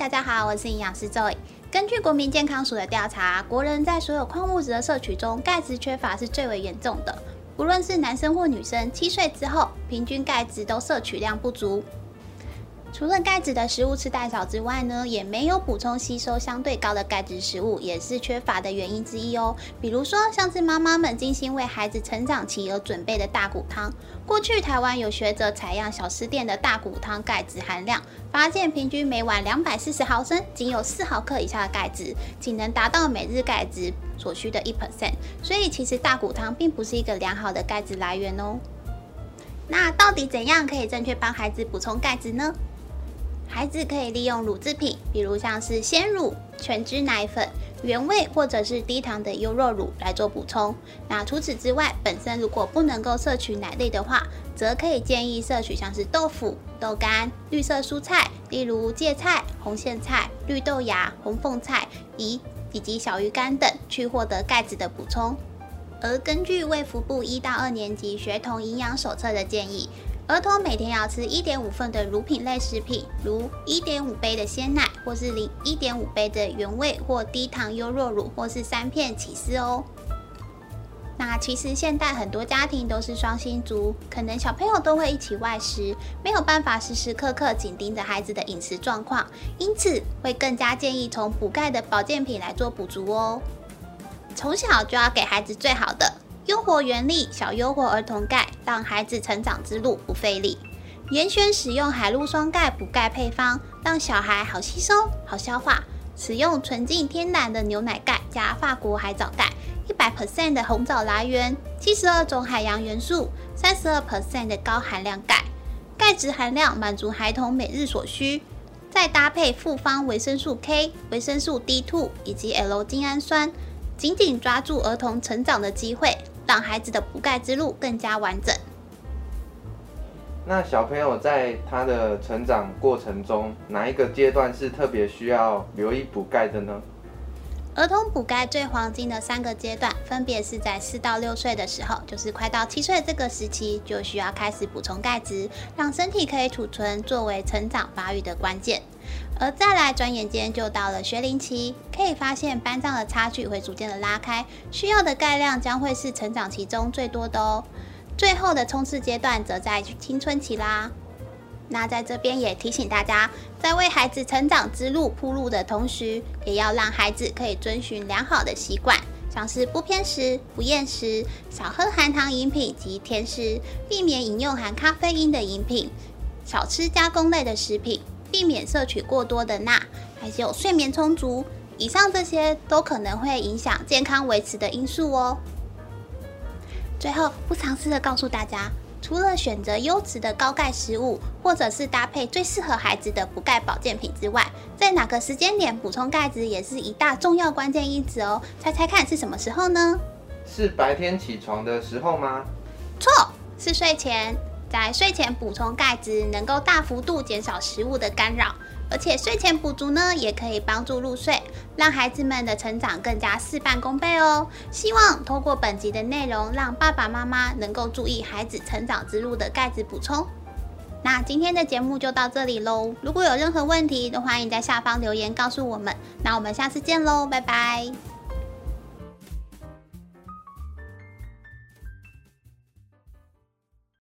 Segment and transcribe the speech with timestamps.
[0.00, 1.36] 大家好，我是营养师 Joy。
[1.70, 7.14] 根据国民健康署的调查，国人在所有矿物质的摄取中，钙质缺乏是最为严重的。
[7.58, 11.84] 无论是男生或女生，七岁之后，平均钙质都摄取量不足。
[12.92, 19.56] 除了钙质的食物吃太少之外呢，也没有补充吸收相对高的钙质食物，也是缺乏的原因之一哦。
[19.80, 23.90] 比如说，像是妈妈们精心为孩子成长期而准备的大骨汤。
[24.26, 35.14] 过去台湾有学者采样小吃店的大骨汤钙质含量，发现平均每碗两百四十毫升，仅有四毫克以下的钙质，仅能达到每日钙质所需的一 percent。
[35.42, 38.58] 所以其实大骨汤并不是一个良好的钙质来源哦。
[39.68, 42.52] 那到底怎样可以正确帮孩子补充钙质呢？
[43.52, 47.46] 孩子可以利用乳制品，比如像是鲜乳、全脂奶粉、
[47.82, 50.72] 原味或者是低糖的优酪乳来做补充。
[51.08, 54.22] 那除此之外，本身如果不能够摄取奶类的话，
[54.54, 62.38] 则可以建议摄取像是豆腐、豆干、绿色蔬菜，例如芥菜、红苋菜、绿豆芽、红凤菜、饴
[62.72, 65.36] 以及小鱼干等，去获得钙质的补充。
[66.00, 69.90] 而根据卫福部一到二年级学童营养手册的建议。
[70.30, 79.82] 儿童每天要吃一点五份的乳品类食品，如一点五杯的鲜奶，或是零一点五杯的原味或低糖优酪乳，或是三片起司哦。
[81.18, 89.26] 那其实现代很多家庭都是双薪族，可能小朋友都会一起外食，没有办法时时刻刻紧盯着孩子的饮食状况，
[89.58, 93.42] 因此会更加建议从补钙的保健品来做补足哦。
[94.36, 96.19] 从小就要给孩子最好的。
[96.46, 100.58] 优活原力小优活儿童钙，让孩子成长之路不费力。
[101.10, 104.94] 严选使用海陆双钙补钙配方，让小孩好吸收、
[105.26, 105.82] 好消化。
[106.16, 109.50] 使用纯净天然的牛奶钙加法国海藻钙，
[109.88, 115.44] 一百 percent 的红枣来源，七十二种海洋元素，三十二 percent 的高含量钙，
[115.96, 118.42] 钙质含量满足孩童每日所需。
[118.90, 123.50] 再搭配复方维生素 K、维生素 D2 以及 L 精氨酸，
[123.96, 126.18] 紧紧抓住儿童成长的机会。
[126.50, 128.52] 让孩子的补钙之路更加完整。
[130.44, 136.82] 那小朋友在他的成长过程中，哪一个阶段是特别需要留意补钙的呢？
[137.80, 145.48] 儿童补钙最黄金的三个阶段，分别是在四到六岁的时候，就是快到七岁这个时期，就需要开始补充钙质，
[145.78, 148.82] 让身体可以储存，作为成长发育的关键。
[149.38, 157.64] 而再来，转眼间就到了学龄期，可以发现班上的差距会逐渐的拉开，需要的钙量将会是成长期中最多的哦。
[158.18, 160.90] 最后的冲刺阶段则在青春期啦。
[161.70, 163.30] 那在这边也提醒大家，
[163.62, 168.98] 在为孩子成长之路铺路的同时，也要让孩子可以遵循良好的习惯，
[169.34, 175.88] 像是不偏食、不厌食、少喝含糖饮品及甜食，避免饮用含咖啡因的饮品，
[176.44, 178.02] 少吃加工类的食品。
[178.32, 179.72] 避免摄取过多的钠，
[180.20, 181.44] 还有睡眠充足，
[181.76, 185.36] 以上这些都可能会影响健康维持的因素哦。
[187.00, 188.70] 最后，不尝试的告诉大家，
[189.10, 198.40] 除了选择优质的高钙食物，或者是搭配最适合孩子的补钙保健品之外，在哪个时间点补充钙质也是一大重要关键因子哦。
[198.60, 199.98] 猜猜看是什么时候呢？
[200.46, 202.44] 是白天起床的时候吗？
[203.00, 203.10] 错，
[203.58, 204.32] 是睡前。
[204.70, 208.54] 在睡前补充钙质，能够大幅度减少食物的干扰，
[208.90, 211.40] 而且睡前补足呢，也可以帮助入睡，
[211.76, 214.46] 让孩子们的成长更加事半功倍哦。
[214.70, 220.26] 希望通过本集的内容，让爸爸妈妈能够注意孩子成长之路的钙质补充。
[221.02, 225.96] 那今天的节目就到这里喽，如果有任何问题，都欢迎在下方留言告诉我们。
[226.22, 228.19] 那我们下次见喽，拜拜。